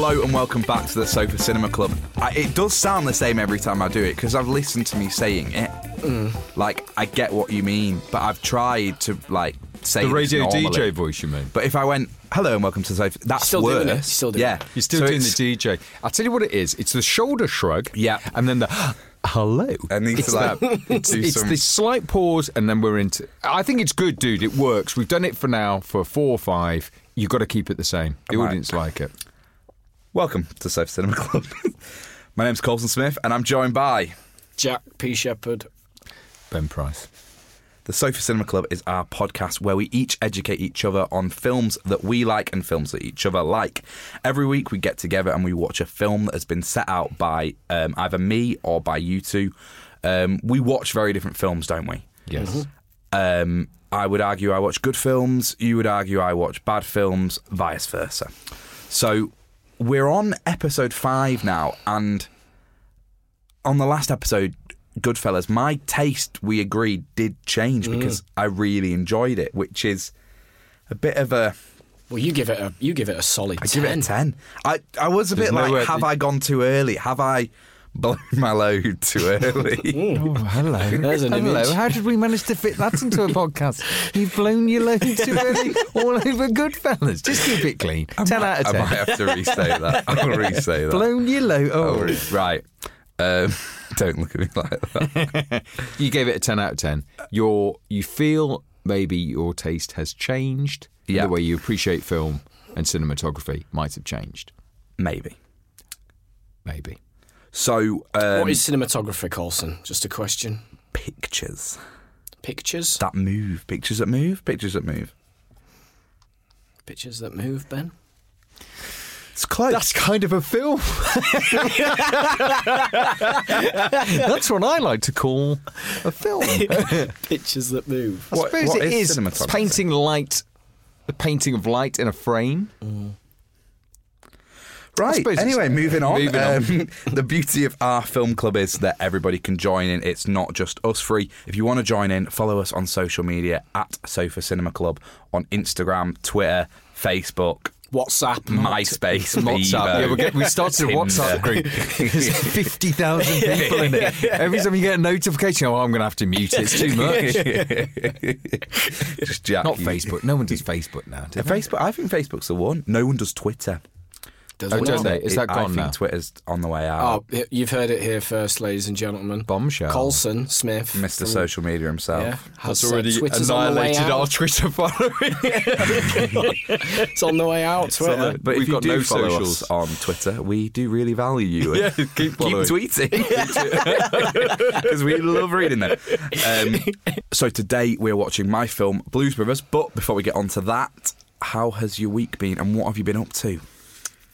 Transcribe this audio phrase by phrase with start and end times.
[0.00, 1.90] Hello and welcome back to the Sofa Cinema Club.
[2.18, 4.96] I, it does sound the same every time I do it because I've listened to
[4.96, 5.70] me saying it.
[5.98, 6.32] Mm.
[6.56, 10.66] Like I get what you mean, but I've tried to like say The radio normally.
[10.66, 11.46] DJ voice, you mean?
[11.52, 13.84] But if I went hello and welcome to the Sofa, that's Still worse.
[13.84, 14.64] doing it, still doing yeah, it.
[14.76, 15.26] You're still So doing the
[15.56, 15.80] DJ.
[16.04, 16.74] I'll tell you what it is.
[16.74, 17.90] It's the shoulder shrug.
[17.92, 18.20] Yeah.
[18.36, 18.68] And then the
[19.26, 19.74] hello.
[19.90, 20.58] And need it's to, like.
[20.88, 23.28] It's, do it's some- this slight pause, and then we're into.
[23.42, 24.44] I think it's good, dude.
[24.44, 24.96] It works.
[24.96, 26.88] We've done it for now for four or five.
[27.16, 28.16] You've got to keep it the same.
[28.30, 28.46] The Right.
[28.50, 29.10] audience like it.
[30.14, 31.44] Welcome to Sofa Cinema Club.
[32.36, 34.14] My name's Colson Smith, and I'm joined by
[34.56, 35.14] Jack P.
[35.14, 35.66] Shepherd.
[36.50, 37.08] Ben Price.
[37.84, 41.76] The Sofa Cinema Club is our podcast where we each educate each other on films
[41.84, 43.82] that we like and films that each other like.
[44.24, 47.18] Every week we get together and we watch a film that has been set out
[47.18, 49.52] by um, either me or by you two.
[50.02, 52.04] Um, we watch very different films, don't we?
[52.26, 52.66] Yes.
[53.12, 55.54] Um, I would argue I watch good films.
[55.58, 58.30] You would argue I watch bad films, vice versa.
[58.90, 59.32] So
[59.78, 62.26] we're on episode five now, and
[63.64, 64.54] on the last episode,
[65.00, 67.98] Goodfellas, my taste, we agreed, did change hmm.
[67.98, 70.12] because I really enjoyed it, which is
[70.90, 71.54] a bit of a.
[72.10, 73.82] Well, you give it a you give it a solid I 10.
[73.82, 74.34] give it a ten.
[74.64, 76.96] I I was a There's bit like, nowhere- have I gone too early?
[76.96, 77.50] Have I
[77.94, 80.16] blown my load too early?
[80.18, 80.90] Oh, hello.
[80.98, 81.50] There's an hello.
[81.60, 81.70] image.
[81.74, 83.82] How did we manage to fit that into a podcast?
[84.14, 87.22] You've blown your load too early all over Goodfellas.
[87.22, 88.06] Just keep it clean.
[88.06, 88.80] 10 out of I 10.
[88.80, 90.04] might have to restate that.
[90.08, 90.90] I'll restate that.
[90.90, 91.70] Blown your load.
[91.72, 92.64] Oh, Oh, right.
[93.18, 93.52] Um,
[93.96, 95.62] don't look at me like that.
[95.98, 97.04] You gave it a 10 out of 10.
[97.30, 100.88] Your, you feel maybe your taste has changed.
[101.06, 101.22] Yeah.
[101.24, 102.40] The way you appreciate film
[102.76, 104.52] and cinematography might have changed.
[104.98, 105.36] Maybe.
[106.64, 106.98] Maybe.
[107.52, 109.78] So, um, what is cinematography, Colson?
[109.82, 110.60] Just a question.
[110.92, 111.78] pictures
[112.42, 112.96] Pictures?
[112.98, 113.66] that move?
[113.66, 114.44] Pictures that move?
[114.44, 115.14] Pictures that move.
[116.86, 117.90] Pictures that move, Ben?
[119.32, 119.72] It's close.
[119.72, 120.78] That's kind of a film.
[123.46, 125.58] That's what I like to call
[126.04, 126.42] a film.
[127.22, 128.26] Pictures that move.
[128.32, 129.48] What- suppose what it is is cinematography?
[129.48, 130.42] painting light,
[131.06, 132.70] the painting of light in a frame.
[134.98, 135.26] Right.
[135.38, 136.20] Anyway, moving on.
[136.24, 136.56] Moving on.
[136.56, 140.02] Um, the beauty of our film club is that everybody can join in.
[140.02, 141.30] It's not just us free.
[141.46, 145.00] If you want to join in, follow us on social media at Sofa Cinema Club
[145.32, 146.66] on Instagram, Twitter,
[146.96, 148.40] Facebook, WhatsApp.
[148.44, 150.00] MySpace, WhatsApp.
[150.00, 151.64] Yeah, we, get, we started a WhatsApp group.
[151.96, 154.24] There's 50,000 people in it.
[154.24, 156.60] Every time you get a notification, oh, I'm going to have to mute it.
[156.70, 157.34] It's too much.
[159.26, 159.64] Just Jack.
[159.64, 160.22] Not you- Facebook.
[160.24, 161.26] No one does Facebook now.
[161.30, 161.42] Do Uh.
[161.44, 161.80] Facebook.
[161.80, 162.84] I think Facebook's the one.
[162.86, 163.80] No one does Twitter.
[164.58, 165.04] Does Oh, one don't not?
[165.04, 165.18] they?
[165.20, 165.90] Is that I gone think now?
[165.90, 167.24] Twitter's on the way Oh, out.
[167.32, 169.42] y- you've heard it here first, ladies and gentlemen.
[169.42, 169.92] Bombshell.
[169.92, 170.94] Colson Smith.
[170.94, 171.18] Mr.
[171.18, 172.22] from- Social Media himself.
[172.24, 175.12] Yeah, has That's already Twitter's on the way annihilated our Twitter following.
[177.10, 177.92] It's on the way out.
[177.92, 178.36] Twitter.
[178.42, 179.62] But We've if you got do no follow socials.
[179.62, 181.74] us on Twitter, we do really value you.
[181.78, 182.66] Yeah, keep keep following.
[182.66, 183.10] tweeting
[184.82, 185.96] because we love reading them.
[186.46, 186.76] Um,
[187.32, 189.60] so today we're watching my film Blues Brothers.
[189.60, 191.12] But before we get on to that,
[191.42, 193.60] how has your week been, and what have you been up to?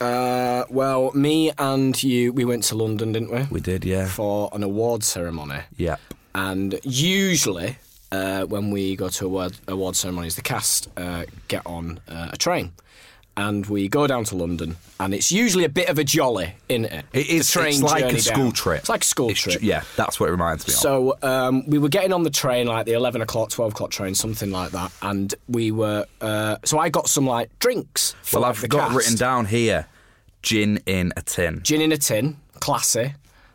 [0.04, 3.42] Uh, well, me and you, we went to London, didn't we?
[3.50, 5.60] We did, yeah, For an award ceremony.
[5.76, 5.96] yeah.
[6.34, 7.78] And usually,
[8.10, 12.36] uh, when we go to award, award ceremonies, the cast uh, get on uh, a
[12.36, 12.72] train.
[13.36, 16.84] And we go down to London, and it's usually a bit of a jolly, in
[16.84, 17.04] it?
[17.12, 17.48] It is.
[17.52, 18.52] The train it's like a school down.
[18.52, 18.78] trip.
[18.80, 19.58] It's like a school It's trip.
[19.58, 20.78] tr- yeah, that's what it reminds me of.
[20.78, 24.14] So um, we were getting on the train, like the eleven o'clock, twelve o'clock train,
[24.14, 26.06] something like that, and we were.
[26.20, 28.14] Uh, so I got some like drinks.
[28.22, 28.96] For, well, like, I've got cast.
[28.96, 29.86] written down here:
[30.44, 31.60] gin in a tin.
[31.64, 33.14] gin in a tin, classy.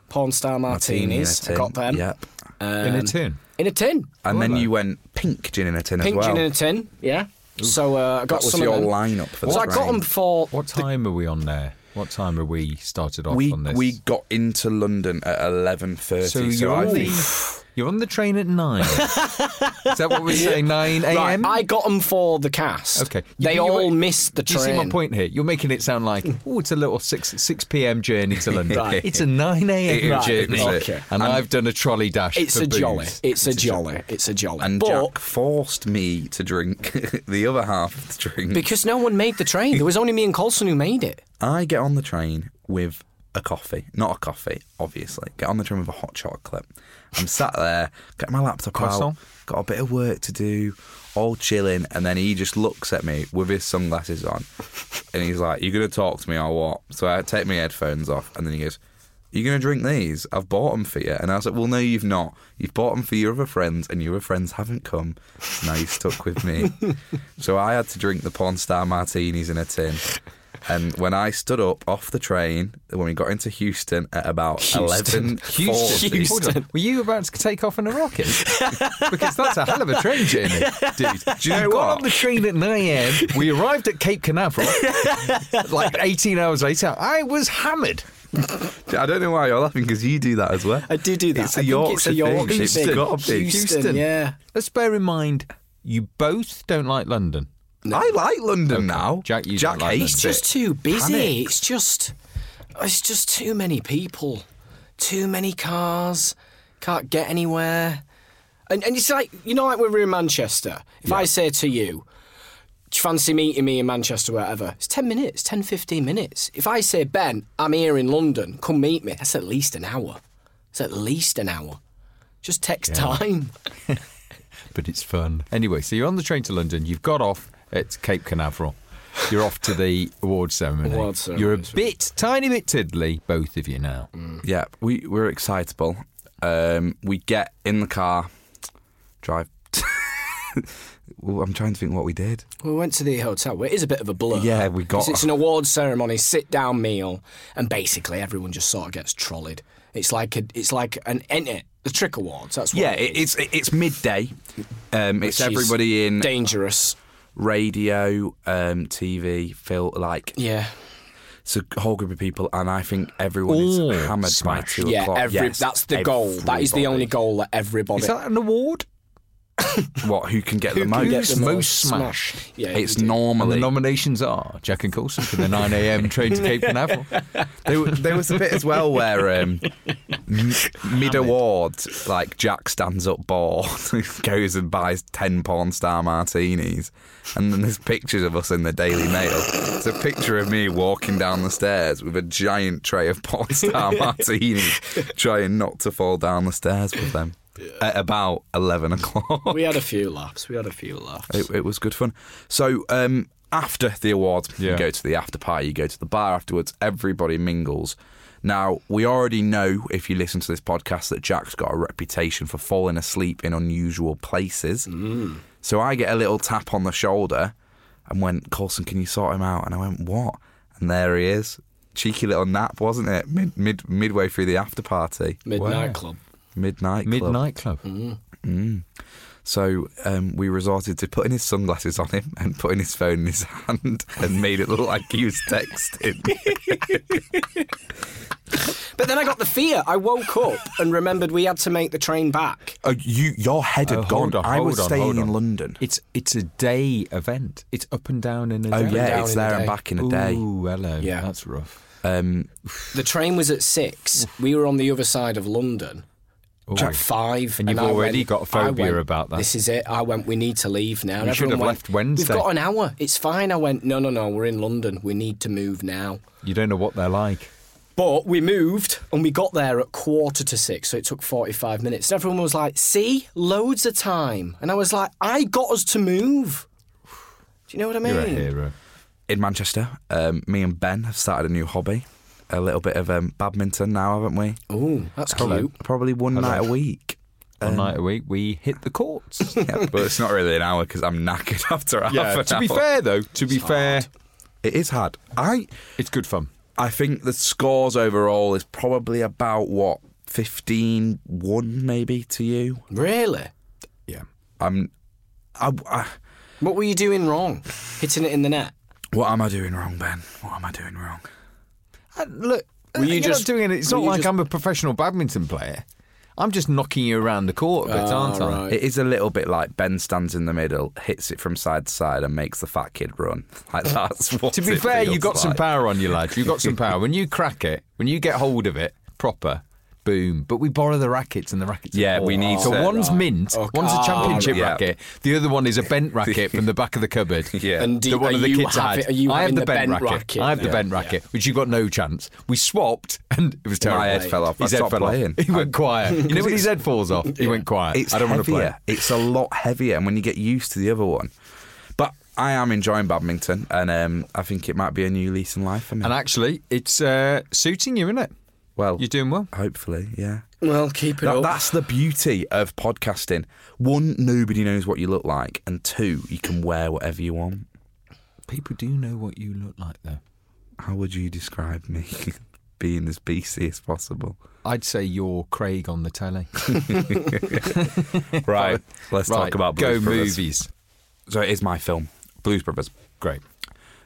[0.09, 1.47] porn star martinis.
[1.47, 1.95] Martini in got them.
[1.95, 2.25] Yep.
[2.61, 3.37] in a tin.
[3.59, 4.05] In a tin.
[4.25, 4.61] And then Righto.
[4.63, 6.35] you went pink gin in a tin Pink as well.
[6.35, 6.89] gin in a tin.
[7.01, 7.27] Yeah.
[7.61, 8.89] So uh, I got that was some your of them.
[8.89, 10.47] lineup for the So I got them for.
[10.47, 11.73] What time are we on there?
[11.93, 13.75] What time are we started off we on this?
[13.77, 16.27] we got into London at eleven thirty.
[16.27, 18.81] so So, you're, I on think the, you're on the train at nine.
[18.81, 20.67] Is that what we're saying?
[20.69, 21.45] Nine Right, a.m.
[21.45, 23.01] I got them for the cast.
[23.03, 23.23] Okay.
[23.39, 24.59] They You- you- all missed the train.
[24.59, 25.25] you see my point here?
[25.25, 28.01] You're making it sound like, oh, it's a little six six p.m.
[28.01, 28.77] journey to London.
[28.77, 29.03] Right.
[29.09, 29.95] It's a nine a.m.
[29.97, 31.01] It is, journey, okay.
[31.09, 32.37] and I've done a trolley dash.
[32.37, 33.05] It's for a jolly.
[33.05, 33.19] booze.
[33.23, 34.01] It's a jolly.
[34.07, 34.59] It's a jolly.
[34.61, 36.91] and but Jack forced me to drink
[37.27, 38.53] the other half of the drink.
[38.53, 41.23] because no one made the train, there was only me and Colson who made it.
[41.41, 43.03] I get on the train with
[43.35, 45.29] a coffee, not a coffee, obviously.
[45.37, 46.65] Get on the train with a hot chocolate.
[47.17, 49.17] I'm sat there, get my laptop Croissant?
[49.17, 50.73] out, got a bit of work to do,
[51.15, 54.43] all chilling, and then he just looks at me with his sunglasses on,
[55.13, 58.09] and he's like, "You're gonna talk to me or what?" So I take my headphones
[58.09, 58.77] off, and then he goes.
[59.31, 60.25] "You're gonna drink these?
[60.31, 62.35] I've bought them for you, and I was like, "Well, no, you've not.
[62.57, 65.15] You've bought them for your other friends, and your other friends haven't come.
[65.65, 66.71] Now you're stuck with me."
[67.37, 69.95] so I had to drink the porn star martinis in a tin.
[70.67, 74.61] And when I stood up off the train, when we got into Houston at about
[74.61, 74.83] Houston.
[74.83, 76.09] eleven Houston.
[76.09, 76.65] forty, Hold on.
[76.73, 78.25] Were you about to take off in a rocket?
[79.11, 80.59] because that's a hell of a train journey,
[80.97, 81.23] dude.
[81.39, 81.97] Do you know got what?
[81.97, 83.13] on the train at 9 a.m.
[83.37, 84.67] We arrived at Cape Canaveral
[85.71, 86.95] like 18 hours later.
[86.97, 88.03] I was hammered.
[88.35, 90.83] I don't know why you're laughing because you do that as well.
[90.89, 91.45] I do do that.
[91.45, 92.61] It's a I think Yorkshire it's a Yorkshire thing.
[92.61, 92.95] It's thing.
[92.95, 93.39] got to be.
[93.49, 94.33] Houston, yeah.
[94.53, 95.45] Let's bear in mind,
[95.83, 97.47] you both don't like London.
[97.93, 99.21] I like London now.
[99.23, 101.13] Jack, you Jack don't like It's just too busy.
[101.13, 101.45] Panic.
[101.45, 102.13] It's just,
[102.81, 104.43] it's just too many people,
[104.97, 106.35] too many cars.
[106.79, 108.03] Can't get anywhere.
[108.69, 110.81] And, and it's like you know, like when we're in Manchester.
[111.01, 112.05] If I say to you,
[112.89, 114.73] "Do you fancy meeting me in Manchester, wherever?
[114.77, 116.51] It's ten minutes, 10, 15 minutes.
[116.53, 119.85] If I say, "Ben, I'm here in London, come meet me," that's at least an
[119.85, 120.17] hour.
[120.69, 121.79] It's at least an hour.
[122.41, 123.49] Just takes time.
[124.75, 125.43] but it's fun.
[125.51, 126.85] Anyway, so you're on the train to London.
[126.85, 128.75] You've got off at Cape Canaveral.
[129.31, 130.93] You're off to the award ceremony.
[130.93, 134.09] Award You're a bit, tiny bit tiddly, both of you now.
[134.43, 135.97] Yeah, we we're excitable.
[136.41, 138.29] Um, we get in the car,
[139.21, 139.49] drive.
[141.21, 142.45] well, I'm trying to think what we did.
[142.63, 143.61] We went to the hotel.
[143.63, 144.39] It is a bit of a blur.
[144.39, 147.21] Yeah, we got- It's an award ceremony, sit down meal,
[147.55, 149.61] and basically everyone just sort of gets trolled.
[149.93, 152.55] It's like a, it's like an ent- the trick awards.
[152.55, 153.35] That's what Yeah, it it, is.
[153.35, 154.29] it's it's midday.
[154.93, 156.95] Um, it's Which is everybody in dangerous.
[157.35, 160.65] Radio, um, TV, film, like Yeah,
[161.41, 164.89] it's a whole group of people, and I think everyone is All hammered by two
[164.89, 165.03] yeah.
[165.03, 165.17] o'clock.
[165.17, 166.31] Every Yes, that's the goal.
[166.41, 168.01] That is the only goal that everybody.
[168.01, 168.85] Is that an award?
[170.07, 170.29] What?
[170.31, 171.09] Who can get Who the most?
[171.09, 172.31] get Who's the most most smashed?
[172.35, 172.53] smashed?
[172.57, 173.41] Yeah, it's you do.
[173.41, 176.09] And the nominations are Jack and Colson for the 9 a.m.
[176.09, 177.05] train to Cape Canaveral.
[177.65, 179.59] there, there was a bit as well where um,
[180.27, 183.67] mid awards, like Jack stands up bored,
[184.23, 186.91] goes and buys ten porn star martinis,
[187.35, 189.31] and then there's pictures of us in the Daily Mail.
[189.33, 193.49] It's a picture of me walking down the stairs with a giant tray of porn
[193.51, 194.79] star martinis,
[195.15, 197.33] trying not to fall down the stairs with them.
[197.81, 199.45] At about eleven o'clock.
[199.53, 200.47] We had a few laughs.
[200.49, 201.29] We had a few laughs.
[201.35, 202.13] It, it was good fun.
[202.47, 204.71] So um, after the awards, Yeah.
[204.71, 206.73] you go to the after party, you go to the bar afterwards.
[206.81, 207.95] Everybody mingles.
[208.41, 212.47] Now we already know, if you listen to this podcast, that Jack's got a reputation
[212.47, 214.87] for falling asleep in unusual places.
[215.61, 217.53] So I get a little tap on the shoulder
[218.07, 220.35] and went, "Colson, can you sort him out?" And I went, "What?"
[220.79, 221.59] And there he is.
[221.95, 223.27] Cheeky little nap, wasn't it?
[223.27, 225.93] Mid, mid midway through the after party, Midnight Wow.
[225.93, 226.15] Club.
[226.59, 227.05] Midnight.
[227.05, 227.09] club.
[227.23, 227.79] Midnight Club.
[229.43, 233.25] So um, we resorted to putting his sunglasses on him and putting his phone in
[233.25, 236.21] his hand and made it look like he was texting.
[238.97, 239.81] But then I got the fear.
[239.87, 242.77] I woke up and remembered we had to make the train back.
[242.83, 244.35] oh, you, your head had Oh, gone.
[244.35, 245.27] on, I was on, staying in.
[245.31, 245.77] London.
[245.79, 247.63] It's it's a day event.
[247.71, 248.89] It's up and down in a oh day.
[248.89, 250.33] Oh yeah, it's there and back in a day.
[250.35, 250.99] Ooh, hello.
[250.99, 251.21] Yeah.
[251.21, 251.81] That's rough.
[252.03, 252.49] Um,
[252.93, 254.25] The train was at six.
[254.39, 256.03] We were on the other side of London.
[256.77, 259.37] At five, And you've I already went- got a phobia went, about that.
[259.37, 259.83] This is it.
[259.87, 260.27] I went.
[260.27, 261.23] We need to leave now.
[261.23, 262.33] You should have went, left Wednesday.
[262.33, 262.93] We've got an hour.
[262.99, 263.51] It's fine.
[263.51, 263.83] I went.
[263.83, 264.29] No, no, no.
[264.29, 264.99] We're in London.
[265.01, 266.19] We need to move now.
[266.43, 267.49] You don't know what they're like.
[267.95, 271.83] But we moved and we got there at quarter to six, so it took 45
[271.83, 272.09] minutes.
[272.09, 274.55] And everyone was like, see, loads of time.
[274.61, 276.65] And I was like, I got us to move.
[277.67, 278.13] Do you know what I mean?
[278.15, 278.71] You're a hero.
[279.27, 282.05] in Manchester, um, me and Ben have started a new hobby.
[282.49, 284.55] A little bit of um, badminton now, haven't we?
[284.69, 285.59] Oh, that's Hello.
[285.59, 285.79] cute.
[285.83, 287.17] Probably one night a week.
[287.61, 289.55] One night a week, we hit the courts.
[289.55, 292.39] Yeah, but it's not really an hour because I'm knackered after half yeah.
[292.39, 294.01] an To be fair, though, to be fair,
[294.63, 295.17] it is hard.
[295.37, 296.47] I it's good fun.
[296.77, 302.77] I think the scores overall is probably about what 15 1 maybe to you.
[302.89, 303.47] Really?
[304.07, 304.23] Yeah.
[304.61, 304.89] I'm.
[305.55, 306.07] I, I,
[306.61, 307.63] What were you doing wrong?
[307.99, 308.71] Hitting it in the net?
[309.13, 310.21] what am I doing wrong, Ben?
[310.41, 311.19] What am I doing wrong?
[312.19, 312.63] Uh, look,
[312.97, 313.77] Were you you're just- not doing it.
[313.79, 315.85] It's not like just- I'm a professional badminton player.
[316.37, 318.47] I'm just knocking you around the court a bit, Ah, aren't I?
[318.63, 318.73] right.
[318.73, 321.87] It is a little bit like Ben stands in the middle, hits it from side
[321.87, 323.43] to side, and makes the fat kid run.
[323.73, 324.53] Like that's what.
[324.53, 326.37] To be it fair, you feels got some power on you, lad.
[326.37, 326.97] You've got some power.
[326.97, 329.63] When you crack it, when you get hold of it proper,
[330.03, 330.43] boom.
[330.47, 331.95] But we borrow the rackets, and the rackets.
[331.95, 334.71] are Yeah, we need So to- one's mint, Oh, one's a ah, championship yeah.
[334.71, 334.97] racket.
[335.21, 337.47] The other one is a bent racket from the back of the cupboard.
[337.61, 337.83] Yeah.
[337.83, 338.99] And do, that one are of the you kids have had.
[338.99, 340.09] it- are you I have having the, bent, racket.
[340.11, 340.41] racket?
[340.41, 340.71] I have the Yeah.
[340.71, 342.29] bent racket, which you got no chance.
[342.47, 343.99] We swapped, and it was terrible.
[344.01, 344.59] My head fell off.
[344.61, 345.35] I His head stopped fell playing.
[345.37, 345.45] off.
[345.45, 346.29] He went I- quiet.
[346.29, 347.37] You know when his head falls off?
[347.37, 347.97] He went quiet.
[347.97, 348.71] It's I don't want to heavier.
[348.85, 348.93] play.
[348.95, 351.29] It's a lot heavier, and when you get used to the other one,
[351.97, 355.57] but I am enjoying badminton, and um, I think it might be a new lease
[355.57, 356.05] in life for me.
[356.05, 358.31] And actually, it's uh, suiting you, isn't it?
[358.79, 359.47] Well, You're doing well.
[359.53, 360.39] hopefully, yeah.
[360.61, 361.43] Well, keep it That, up.
[361.43, 363.43] that's the beauty of podcasting.
[363.77, 367.67] One, nobody knows what you look like, and two, you can wear whatever you want.
[368.47, 370.19] People do know what you look like, though.
[370.79, 372.05] How would you describe me?
[372.79, 374.37] Being as BC as possible.
[374.65, 376.47] I'd say you're Craig on the telly.
[378.47, 378.81] Right.
[379.11, 380.37] Let's talk about Blues go Brothers.
[380.37, 380.69] movies.
[381.29, 382.07] So it is my film,
[382.43, 382.89] Blues Brothers.
[383.19, 383.41] Great.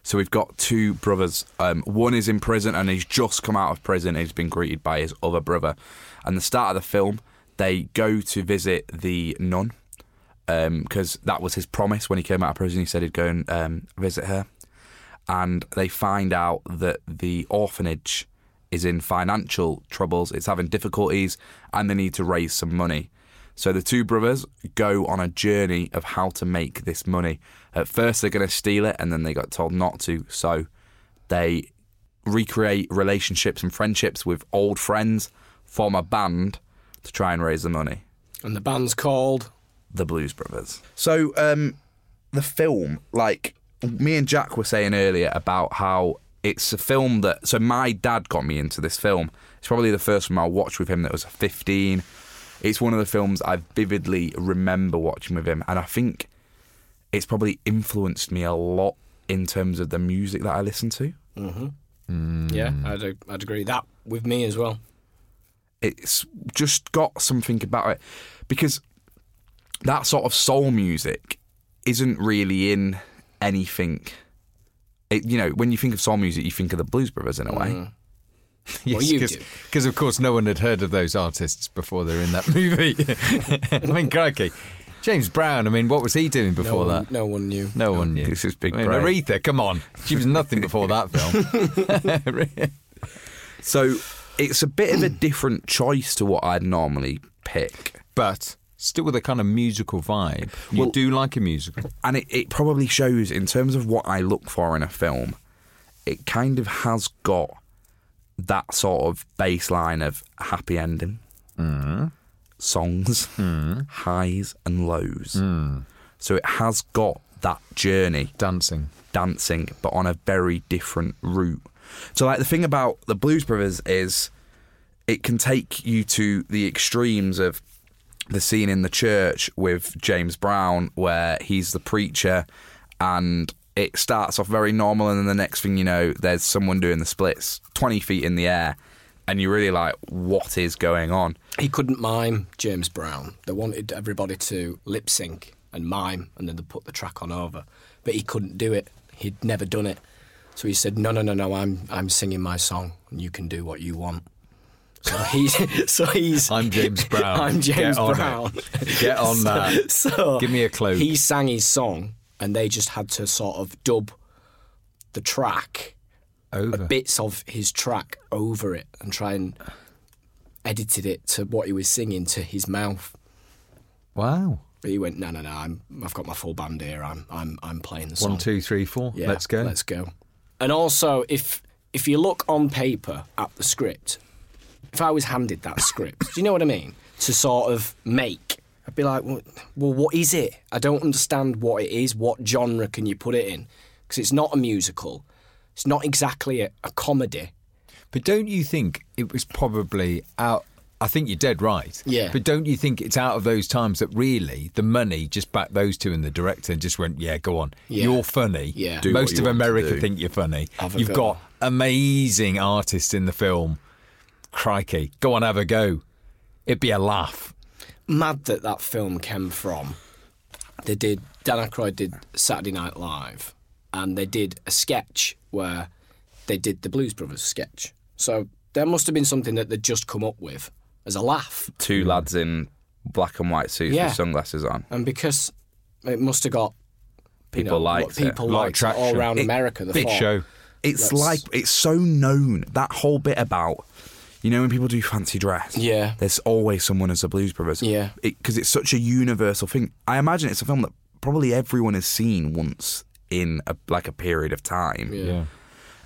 [0.03, 1.45] So we've got two brothers.
[1.59, 4.15] Um, one is in prison and he's just come out of prison.
[4.15, 5.75] He's been greeted by his other brother.
[6.25, 7.21] And the start of the film,
[7.57, 9.71] they go to visit the nun
[10.45, 12.81] because that was his promise when he came out of prison.
[12.81, 14.45] He said he'd go and um, visit her.
[15.29, 18.27] And they find out that the orphanage
[18.71, 20.33] is in financial troubles.
[20.33, 21.37] It's having difficulties
[21.71, 23.09] and they need to raise some money.
[23.55, 24.45] So the two brothers
[24.75, 27.39] go on a journey of how to make this money.
[27.75, 30.25] At first, they're going to steal it, and then they got told not to.
[30.29, 30.67] So
[31.27, 31.71] they
[32.25, 35.29] recreate relationships and friendships with old friends,
[35.65, 36.59] form a band
[37.03, 38.03] to try and raise the money.
[38.43, 39.51] and the band's called.
[39.93, 40.81] The Blues Brothers.
[40.95, 41.75] So um,
[42.31, 43.53] the film, like
[43.83, 47.47] me and Jack were saying earlier about how it's a film that.
[47.47, 49.29] So my dad got me into this film.
[49.59, 52.01] It's probably the first film I watched with him that was 15.
[52.61, 56.27] It's one of the films I vividly remember watching with him, and I think
[57.13, 58.95] it's probably influenced me a lot
[59.29, 61.13] in terms of the music that I listen to.
[61.37, 61.67] Mm-hmm.
[62.09, 62.51] Mm.
[62.53, 64.79] Yeah, I'd, I'd agree that with me as well.
[65.81, 68.01] it's just got something about it
[68.49, 68.81] because
[69.85, 71.39] that sort of soul music
[71.85, 72.97] isn't really in
[73.41, 74.05] anything.
[75.09, 77.39] It, you know, when you think of soul music, you think of the Blues Brothers
[77.39, 77.67] in a way.
[77.67, 77.91] Mm.
[78.85, 79.37] Yes, you do.
[79.65, 82.95] Because, of course, no one had heard of those artists before they're in that movie.
[83.89, 84.51] I mean, crikey.
[85.03, 87.11] James Brown, I mean, what was he doing No before one, that?
[87.11, 87.69] no one knew.
[87.75, 88.25] No one knew.
[88.25, 89.81] This is Big I mean, Aretha, come on.
[90.05, 92.71] She was nothing before that film.
[93.61, 93.95] So
[94.37, 97.99] it's a bit of a different choice to what I'd normally pick.
[98.15, 100.51] but still with a kind of musical vibe.
[100.71, 101.89] You Well- do like a musical.
[102.03, 105.35] And it, it probably shows in terms of what I look for in a film,
[106.05, 107.49] it kind of has got
[108.37, 111.19] that sort of baseline of happy ending,
[111.57, 112.07] mm-hmm.
[112.63, 113.81] Songs, hmm.
[113.89, 115.35] highs and lows.
[115.37, 115.79] Hmm.
[116.17, 118.89] So it has got that journey, Dancing.
[119.11, 121.61] dancing, but on a very different route.
[122.13, 124.31] So, like, the thing about the Blues Brothers is
[125.07, 127.61] it can take you to the extremes of
[128.29, 132.45] the scene in the church with James Brown, where he's the preacher,
[133.01, 136.79] and it starts off very normal, and then the next thing you know, there's someone
[136.79, 138.77] doing the splits 20 feet in the air,
[139.27, 141.37] and you're really like, what is going on?
[141.59, 143.35] He couldn't mime James Brown.
[143.45, 147.31] They wanted everybody to lip sync and mime, and then they put the track on
[147.31, 147.63] over.
[148.03, 148.89] But he couldn't do it.
[149.15, 149.97] He'd never done it.
[150.55, 151.53] So he said, "No, no, no, no.
[151.53, 154.23] I'm I'm singing my song, and you can do what you want."
[155.01, 157.39] So he's so he's I'm James Brown.
[157.39, 158.15] I'm Get James it.
[158.15, 158.51] Brown.
[158.99, 159.91] Get on So- that.
[159.91, 160.97] So Give me a cloak.
[160.97, 164.11] He sang his song, and they just had to sort of dub
[165.13, 165.95] the track
[166.53, 166.85] Over.
[166.85, 169.57] bits of his track over it and try and
[170.65, 173.15] edited it to what he was singing to his mouth.
[174.15, 174.59] Wow.
[174.81, 175.49] But he went, no, no, no.
[175.49, 177.03] I'm, I've got my full band here.
[177.03, 178.31] I'm, I'm, I'm playing the song.
[178.31, 179.13] One, two, three, four.
[179.15, 179.63] Yeah, Let's go.
[179.63, 180.09] Let's go.
[180.59, 181.61] And also, if
[181.93, 184.17] if you look on paper at the script,
[184.91, 186.95] if I was handed that script, do you know what I mean?
[187.19, 188.57] To sort of make,
[188.87, 189.41] I'd be like, well,
[189.75, 190.57] well, what is it?
[190.71, 192.15] I don't understand what it is.
[192.15, 193.67] What genre can you put it in?
[194.07, 195.23] Because it's not a musical.
[195.73, 197.51] It's not exactly a, a comedy.
[198.11, 200.65] But don't you think it was probably out?
[201.01, 202.01] I think you're dead right.
[202.05, 202.29] Yeah.
[202.31, 205.73] But don't you think it's out of those times that really the money just backed
[205.73, 207.73] those two and the director and just went, yeah, go on.
[207.89, 208.03] Yeah.
[208.03, 208.71] You're funny.
[208.75, 209.01] Yeah.
[209.01, 210.69] Do Most of America think you're funny.
[210.77, 211.15] Have a You've go.
[211.15, 213.79] got amazing artists in the film,
[214.51, 216.01] crikey, go on, have a go.
[216.65, 217.53] It'd be a laugh.
[218.07, 219.95] Mad that that film came from.
[220.85, 221.21] They did.
[221.43, 223.53] Dan Aykroyd did Saturday Night Live,
[223.93, 225.87] and they did a sketch where
[226.47, 227.93] they did the Blues Brothers sketch.
[228.17, 230.71] So there must have been something that they'd just come up with
[231.05, 232.67] as a laugh, Two lads in
[233.05, 234.05] black and white suits Yeah.
[234.07, 234.85] with sunglasses on.
[234.89, 235.51] and because
[236.05, 236.73] it must have got
[237.53, 239.85] you People know, liked people A lot liked all around It- America.
[239.85, 240.43] The Big thought, show.
[240.81, 243.85] It's Let's- like it's so known that whole bit about
[244.41, 245.77] you know when people do fancy dress.
[245.77, 246.15] Yeah.
[246.17, 247.81] there's always someone as a Blues Brothers.
[247.83, 248.09] Yeah.
[248.21, 249.91] because it's such a universal thing.
[250.07, 253.03] I imagine it's a film that probably everyone has seen once
[253.41, 255.09] in a, like a period of time.
[255.13, 255.45] Yeah.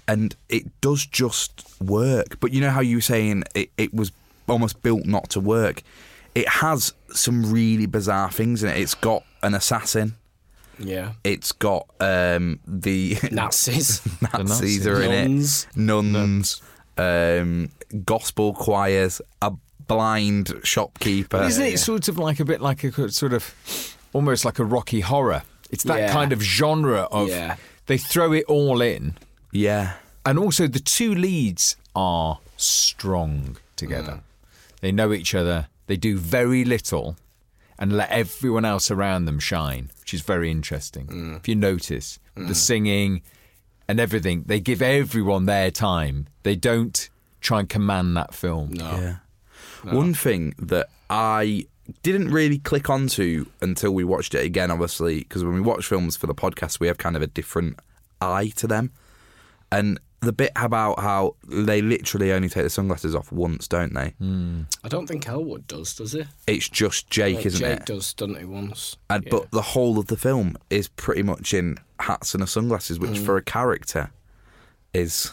[0.07, 2.39] and it does just work.
[2.39, 4.11] But you know how you were saying it, it was
[4.47, 5.83] almost built not to work.
[6.35, 8.77] It has some really bizarre things in it.
[8.77, 10.15] It's got an assassin.
[10.79, 14.01] Yeah, It's got um, the Nazis.
[14.21, 15.65] Nazis are in Nuns.
[15.71, 15.77] it.
[15.77, 16.61] Nuns.
[16.97, 17.69] Um,
[18.05, 19.19] gospel choirs.
[19.41, 19.53] A
[19.87, 21.41] blind shopkeeper.
[21.43, 24.99] Isn't it sort of like a bit like a sort of almost like a Rocky
[24.99, 25.41] horror?
[25.69, 26.11] It's that Yeah.
[26.13, 27.55] kind of genre of Yeah.
[27.87, 29.15] they throw it all in,
[29.51, 29.93] Yeah.
[30.25, 34.11] and also the two leads are strong together.
[34.13, 34.21] Mm.
[34.81, 35.67] They know each other.
[35.87, 37.17] They do very little
[37.79, 41.07] and let everyone else around them shine, which is very interesting.
[41.07, 41.37] Mm.
[41.37, 42.55] If you notice the mm.
[42.55, 43.21] singing
[43.87, 46.27] and everything, they give everyone their time.
[46.43, 47.09] They don't
[47.41, 48.71] try and command that film.
[48.73, 48.91] No.
[48.99, 49.15] Yeah.
[49.93, 51.67] One thing that I
[52.03, 56.17] didn't really click onto until we watched it again, obviously, because when we watch films
[56.17, 57.79] for the podcast, we have kind of a different
[58.21, 58.91] eye to them.
[59.71, 64.13] And the bit about how they literally only take the sunglasses off once, don't they?
[64.83, 66.23] I don't think Elwood does, does he?
[66.47, 67.77] It's just Jake, Like isn't Jake it?
[67.79, 68.45] Jake does, doesn't he?
[68.45, 68.97] Once.
[69.09, 69.29] And, Yeah.
[69.31, 73.09] But the whole of the film is pretty much in hats and sunglasses, Mm.
[73.09, 74.09] which for a character
[74.93, 75.31] is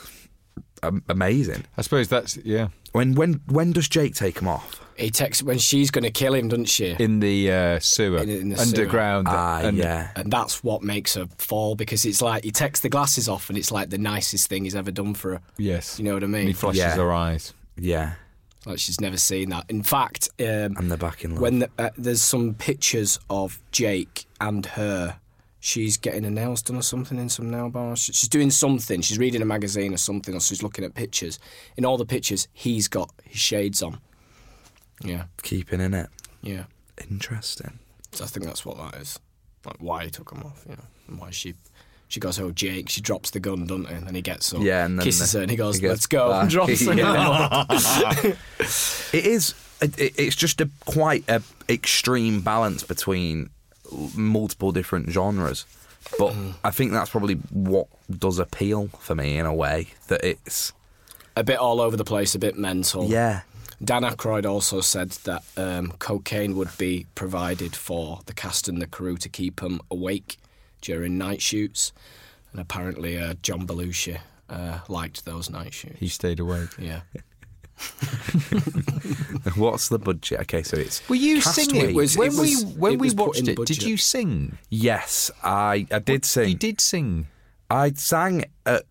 [1.09, 1.65] amazing.
[1.79, 2.69] I suppose that's yeah.
[2.93, 4.81] When when when does Jake take them off?
[4.97, 6.97] He texts when she's going to kill him, doesn't she?
[6.99, 9.27] in the uh, sewer, In- in the underground.
[9.29, 10.11] Ah, and- yeah.
[10.17, 13.59] and that's what makes her fall because it's like he takes the glasses off and
[13.59, 15.41] it's like the nicest thing he's ever done for her.
[15.59, 16.47] Yes, You know what I And mean?
[16.47, 16.97] he flushes Yeah.
[16.97, 17.53] her eyes.
[17.77, 18.13] Yeah.
[18.67, 19.67] Like she's never seen that.
[19.69, 21.41] In fact, um, And they're back in love.
[21.41, 25.17] when the, uh, there's some pictures of Jake and her,
[25.61, 27.99] she's getting her nails done or something in some nail bars.
[28.01, 29.01] She's doing something.
[29.03, 31.39] She's reading a magazine or something, or she's looking at pictures.
[31.77, 33.99] In all the pictures, he's got his shades on.
[35.03, 36.09] Yeah, Keeping in it.
[36.43, 36.65] yeah.
[37.11, 37.79] Interesting.
[38.13, 39.19] So I think that's what that is.
[39.65, 41.55] Like why he took him off, you know, and why she.
[42.09, 42.91] She goes, oh Jake.
[42.91, 43.95] She drops the gun, doesn't he?
[43.95, 45.89] And then he gets up, Yeah, and then kisses the- her, and he goes, he
[45.89, 46.43] "Let's go." back.
[46.43, 46.83] And drops.
[46.87, 47.65] Yeah.
[49.13, 49.55] It is.
[49.81, 53.51] It, it- it's just a quite a extreme balance between
[54.15, 55.67] multiple different genres,
[56.19, 56.55] but Mm.
[56.63, 60.73] I think that's probably what does appeal for me in a way that it's
[61.37, 63.07] a bit all over the place, a bit mental.
[63.07, 63.43] yeah.
[63.85, 68.87] Dan Aykroyd also said that um, cocaine would be provided for the cast and the
[68.87, 70.39] crew to keep them awake
[70.81, 71.93] during night shoots,
[72.53, 74.19] and apparently uh, John Belushi
[74.49, 75.99] uh, liked those night shoots.
[75.99, 76.69] He stayed awake.
[76.79, 77.01] Yeah,
[79.57, 80.41] What's the budget?
[80.43, 83.49] Okay, so it's Were you singing It was- when it we when it we watched
[83.49, 83.57] it?
[83.57, 83.79] budget.
[83.79, 84.59] Did you sing?
[84.71, 86.49] Yes, I I did sing.
[86.51, 87.27] You did sing.
[87.71, 88.85] I sang at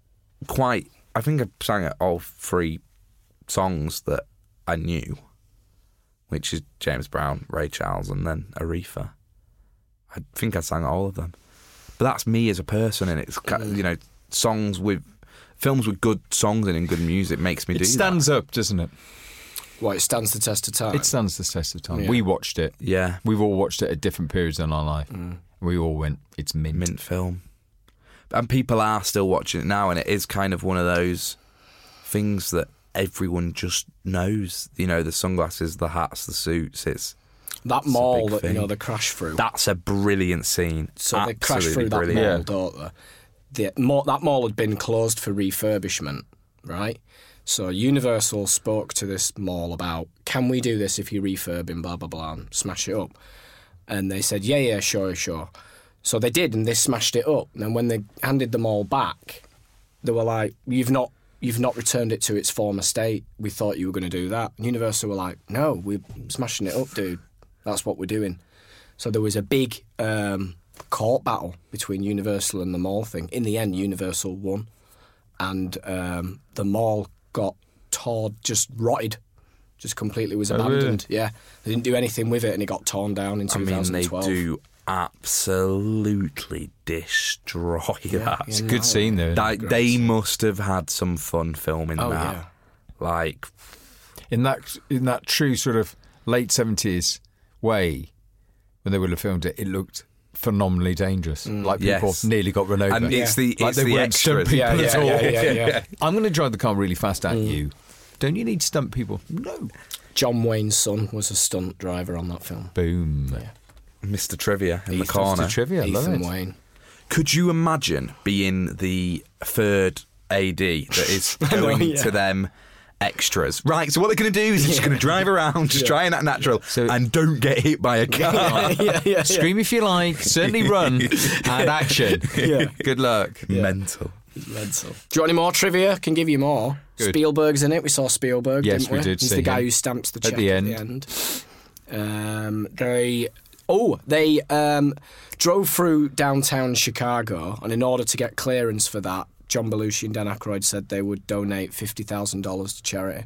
[0.47, 0.87] quite.
[1.15, 2.79] I think I sang at all three
[3.47, 4.23] songs that
[4.67, 5.17] I knew,
[6.29, 9.11] which is James Brown, Ray Charles, and then Aretha.
[10.15, 11.33] I think I sang all of them,
[11.97, 13.75] but that's me as a person, and it's Mm.
[13.77, 13.95] you know
[14.29, 15.03] songs with
[15.57, 17.91] films with good songs and in and good music makes me It do It It
[17.91, 18.89] stands up, doesn't it?
[19.81, 20.95] well, it stands the test of time.
[20.95, 22.01] It stands the test of time.
[22.01, 22.09] Yeah.
[22.09, 22.73] We watched it.
[22.79, 25.09] Yeah, We've all watched it at different periods in our life.
[25.61, 26.75] We all went, it's mint.
[26.77, 27.41] mint film,
[28.31, 31.37] and people are still watching it now, and it is kind of one of those
[32.03, 34.69] things that everyone just knows.
[34.75, 36.87] You know, the sunglasses, the hats, the suits.
[36.87, 37.15] It's
[37.65, 38.67] that mall that you know thing.
[38.67, 39.35] they crash through.
[39.35, 40.89] That's a brilliant scene.
[40.95, 42.49] so they crash Absolutely through that brilliant.
[42.49, 42.89] mall, don't they?
[43.65, 46.23] The, mall, that mall had been closed for refurbishment,
[46.63, 46.97] right?
[47.45, 51.83] So Universal spoke to this mall about, can we do this if you refurb and
[51.83, 53.11] blah blah blah and smash it up?
[53.87, 55.49] And they said, yeah, yeah, sure, sure.
[56.01, 57.49] So they did, and they smashed it up.
[57.53, 59.43] And then when they handed them all back,
[60.03, 61.11] they were like, "You've not,
[61.43, 63.23] you've not returned it to its former state.
[63.37, 66.67] We thought you were going to do that." And Universal were like, "No, we're smashing
[66.67, 67.19] it up, dude.
[67.63, 68.39] That's what we're doing."
[68.97, 70.55] So there was a big um,
[70.89, 73.27] court battle between Universal and the mall thing.
[73.31, 74.67] In the end, Universal won,
[75.39, 77.55] and um, the mall got
[77.91, 79.17] torn, just rotted,
[79.77, 80.77] just completely was Oh, really?
[80.77, 81.05] abandoned.
[81.09, 81.31] Yeah,
[81.63, 84.03] they didn't do anything with it, and it got torn down in I mean, they
[84.03, 84.25] 2012.
[84.25, 88.41] do absolutely destroy that.
[88.47, 89.33] It's a good scene though.
[89.35, 92.35] Like, they must have had some fun filming Oh, that.
[92.35, 92.43] yeah.
[92.99, 93.47] Like,
[94.31, 97.19] in that in that true sort of late seventies
[97.61, 98.11] way,
[98.83, 101.45] when they would have filmed it, it looked phenomenally dangerous.
[101.47, 101.63] Mm.
[101.65, 102.23] Like people Yes.
[102.23, 102.95] nearly got run over.
[102.95, 105.05] and it's the like it's they the weren't stunt people Yeah, at yeah, all.
[105.05, 105.83] yeah, yeah, yeah.
[106.01, 107.47] I'm going to drive the car really fast at mm.
[107.47, 107.69] you.
[108.19, 109.21] Don't you need stunt people?
[109.29, 109.69] No.
[110.15, 112.69] John Wayne's son was a stunt driver on that film.
[112.73, 113.35] Boom.
[114.03, 114.37] Mr.
[114.37, 115.43] Trivia in the corner.
[115.43, 115.49] Mr.
[115.49, 116.27] Trivia, I love Ethan it.
[116.27, 116.55] Wayne.
[117.09, 121.95] Could you imagine being the third AD that is know, going yeah.
[122.03, 122.49] to them
[123.01, 123.61] extras?
[123.65, 125.85] Right, so what they're going to do is they're just going to drive around, just
[125.85, 128.71] try and act natural, So- and don't get hit by a car.
[128.79, 130.17] yeah, yeah, Scream if you like.
[130.17, 132.21] Certainly run and action.
[132.37, 132.65] Yeah.
[132.83, 133.47] Good luck.
[133.49, 134.11] Mental.
[134.47, 134.89] Mental.
[134.89, 135.99] Do you want any more trivia?
[135.99, 136.79] Can give you more.
[136.97, 137.09] Good.
[137.09, 137.83] Spielberg's in it.
[137.83, 138.65] We saw Spielberg.
[138.65, 139.65] Yes, didn't we we did He's see the guy him.
[139.65, 141.07] who stamps the At check the at the end.
[141.91, 143.27] Um, they
[143.69, 144.93] oh they um,
[145.37, 150.13] drove through downtown Chicago, and in order to get clearance for that, John Belushi and
[150.13, 153.25] Dan Aykroyd said they would donate fifty thousand dollars to charity.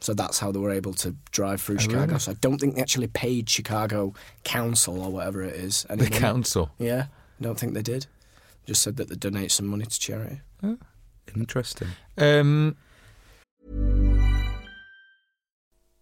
[0.00, 2.18] So that's how they were able to drive through Chicago.
[2.18, 5.86] So I don't think they actually paid Chicago Council or whatever it is.
[5.88, 6.18] any The money.
[6.18, 6.70] council.
[6.78, 7.06] Yeah,
[7.38, 8.06] I don't think they did.
[8.66, 10.40] Just said that they donate some money to charity.
[11.36, 11.88] Interesting.
[12.18, 12.76] Um,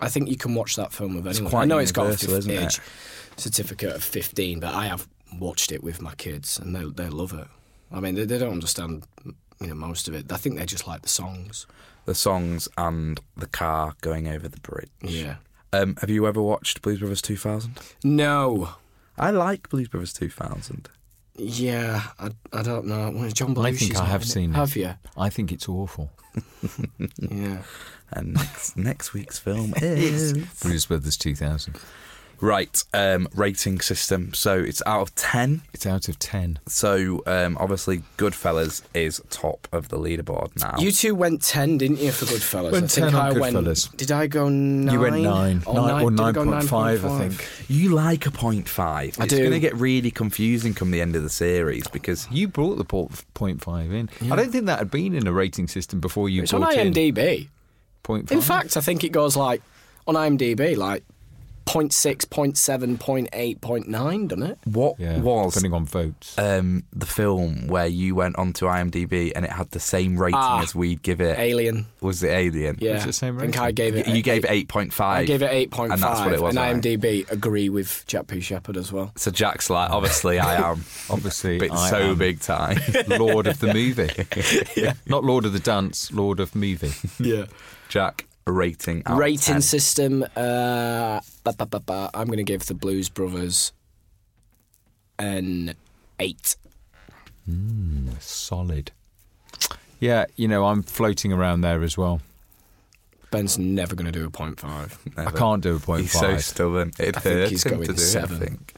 [0.00, 1.54] I think you can watch that film with anyone.
[1.54, 2.62] I know it's got a universal, fif- isn't it?
[2.64, 2.80] age
[3.36, 5.06] certificate of 15, but I have
[5.38, 7.46] watched it with my kids and they they love it.
[7.92, 10.30] I mean, they, they don't understand you know most of it.
[10.32, 11.66] I think they just like the songs.
[12.06, 14.90] the songs and the car going over the bridge.
[15.00, 15.36] Yeah.
[15.72, 17.78] Um, have you ever watched Blues Brothers 2000?
[18.04, 18.70] No.
[19.18, 20.88] I like Blues Brothers 2000.
[21.36, 23.10] Yeah, I, I don't know.
[23.14, 24.56] Well, John Belushi's I think I have seen it.
[24.56, 24.94] Have you?
[25.16, 26.10] I think it's awful.
[27.18, 27.62] Yeah.
[28.12, 31.76] And next, next week's film is Blues Brothers 2000.
[32.44, 32.84] Right.
[32.92, 34.34] Um, rating system.
[34.34, 35.62] So it's out of ten.
[35.72, 36.60] It's out of 10.
[36.66, 40.76] So um, obviously, Goodfellas is top of the leaderboard now.
[40.78, 42.72] You two went 10, didn't you, for Goodfellas?
[42.72, 43.56] Went I think 10 on I went.
[43.56, 43.96] Goodfellas.
[43.96, 44.92] Did I go 9?
[44.92, 45.62] You went 9.
[45.66, 47.48] Or, nine, or I 9.5, I think.
[47.68, 49.18] You like a point five.
[49.18, 49.38] I it's do.
[49.38, 52.84] going to get really confusing come the end of the series because You brought the
[52.84, 54.32] port, point 0.5 in.
[54.32, 56.74] I don't think that had been in a rating system before you It's on brought
[56.74, 57.48] in IMDb.
[58.02, 59.62] point In fact, I think it goes like
[60.06, 61.04] on IMDb, like
[61.66, 64.58] 0.6, 0.7, 0.8, 0.9, doesn't it?
[64.64, 66.38] What Yeah, was depending on votes.
[66.38, 70.62] um, the film where you went onto IMDb and it had the same rating Ah,
[70.62, 71.38] as we'd give it?
[71.38, 71.86] Alien.
[72.00, 72.76] Was it Alien?
[72.80, 73.04] Yeah.
[73.04, 73.58] the same I think?
[73.58, 74.06] I gave it.
[74.08, 75.00] You gave it 8.5.
[75.00, 75.92] I gave it 8.5.
[75.94, 76.56] And that's what it was.
[76.56, 77.00] And right?
[77.00, 78.40] IMDb agree with Jack P.
[78.40, 79.12] Shepherd as well.
[79.16, 80.84] So Jack's like, obviously I am.
[81.10, 82.78] Obviously, but I so am big time.
[83.08, 84.92] Lord of the movie.
[85.06, 86.92] Not Lord of the dance, Lord of movie.
[87.18, 87.44] Yeah.
[87.88, 89.02] Jack, a rating.
[89.06, 89.62] Out of Rating 10.
[89.62, 90.22] system.
[90.36, 92.10] Uh, ba, ba, ba, ba.
[92.14, 93.72] I'm going to give the Blues Brothers
[95.18, 95.74] an
[96.20, 96.56] 8.
[98.20, 98.90] Solid.
[100.00, 102.20] Yeah, you know, I'm floating around there as well.
[103.30, 105.18] Ben's never going to do a 0.5.
[105.26, 106.42] I can't do a point He's five.
[106.42, 106.92] so stubborn.
[106.98, 108.36] It I think hurts he's him going to do seven.
[108.36, 108.74] it, I think.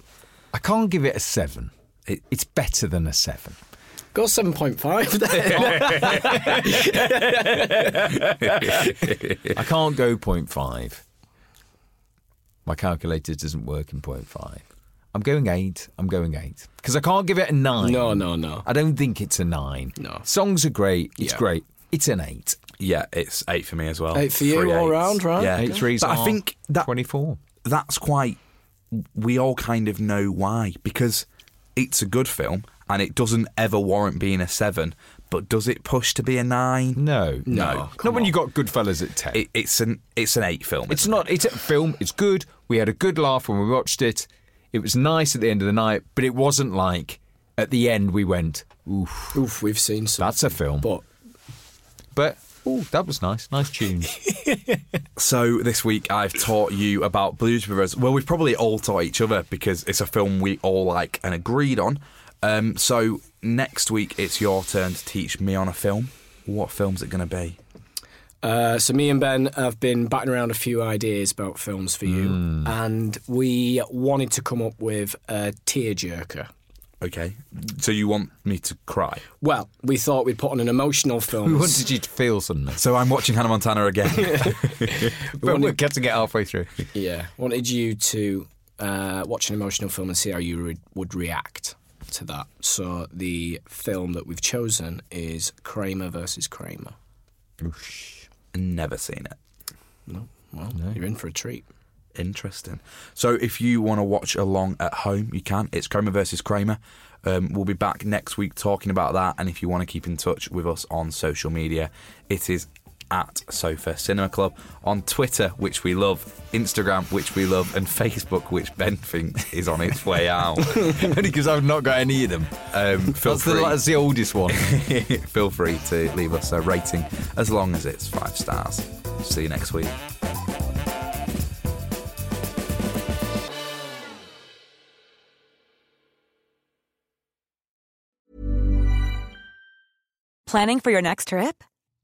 [0.55, 1.71] I can't give it a seven.
[2.07, 3.55] It- it's better than a seven.
[4.17, 5.11] Go 7.5
[9.51, 9.57] then.
[9.59, 11.05] I can't go point five.
[12.65, 14.63] My calculator doesn't work in point five.
[15.15, 15.89] I'm going eight.
[15.99, 17.93] I'm going eight because I can't give it a nine.
[17.93, 18.63] no, no, no.
[18.65, 19.93] I don't think it's a nine.
[19.99, 20.21] No.
[20.25, 21.13] songs are great.
[21.19, 21.39] It's Yeah.
[21.39, 21.65] great.
[21.93, 22.57] It's an eight.
[22.79, 24.17] Yeah, it's eight for me as well.
[24.17, 24.93] Eight for you Three all eights.
[24.93, 25.43] round, right?
[25.43, 27.37] Yeah, Eight threes But I think that twenty-four.
[27.65, 28.39] that's quite.
[29.15, 31.27] We all kind of know why because
[31.77, 34.95] it's a good film and it doesn't ever warrant being a seven.
[35.29, 36.95] But does it push to be a nine?
[36.97, 39.35] No, No, Not when you got Goodfellas at ten.
[39.35, 40.91] It, it's an it's an eight film.
[40.91, 41.29] It's isn't not.
[41.29, 41.97] It's a film.
[41.99, 42.45] It's good.
[42.69, 44.27] We had a good laugh when we watched it.
[44.73, 47.19] It was nice at the end of the night, but it wasn't like
[47.59, 50.27] at the end we went, "Oof, Oof, we've seen some.
[50.27, 51.01] that's a film." But
[52.15, 53.51] But oh, that was nice.
[53.51, 54.03] Nice tune.
[55.19, 57.97] So this week I've taught you about Blues Brothers.
[57.97, 61.33] Well, we've probably all taught each other because it's a film we all like and
[61.35, 61.99] agreed on.
[62.43, 66.09] Um, so next week it's your turn to teach me on a film.
[66.45, 67.57] What film's it going to be?
[68.43, 72.05] Uh, so me and Ben have been batting around a few ideas about films for
[72.05, 72.67] you, Hmm.
[72.67, 76.47] and we wanted to come up with a tearjerker.
[77.03, 77.35] Okay.
[77.79, 79.19] So you want me to cry?
[79.43, 81.53] Well, we thought we'd put on an emotional film.
[81.53, 84.11] we wanted you to feel something, So I'm watching Hannah Montana again.
[85.41, 86.67] but we're getting it halfway through.
[86.95, 88.47] Yeah, wanted you to
[88.79, 91.75] uh, watch an emotional film and see how you re- would react
[92.13, 92.47] to that.
[92.61, 96.95] So the film that we've chosen is Kramer versus Kramer.
[98.55, 99.75] Never seen it.
[100.07, 101.65] No, well, you're in for a treat.
[102.19, 102.81] Interesting.
[103.15, 105.69] So if you want to watch along at home, you can.
[105.73, 106.79] It's Kramer versus Kramer.
[107.25, 109.35] Um, we'll be back next week talking about that.
[109.39, 111.91] And if you want to keep in touch with us on social media,
[112.29, 112.69] it is
[113.11, 118.51] at Sofa Cinema Club on Twitter, which we love, Instagram, which we love, and Facebook,
[118.51, 120.59] which Ben thinks is on its way out.
[120.77, 122.47] Only because I've not got any of them.
[122.75, 124.53] Um, feel That's the, that's the oldest one.
[124.55, 127.05] feel free to leave us a rating
[127.37, 128.87] as long as it's five stars.
[129.23, 129.87] See you next week.
[140.47, 141.65] Planning for your next trip?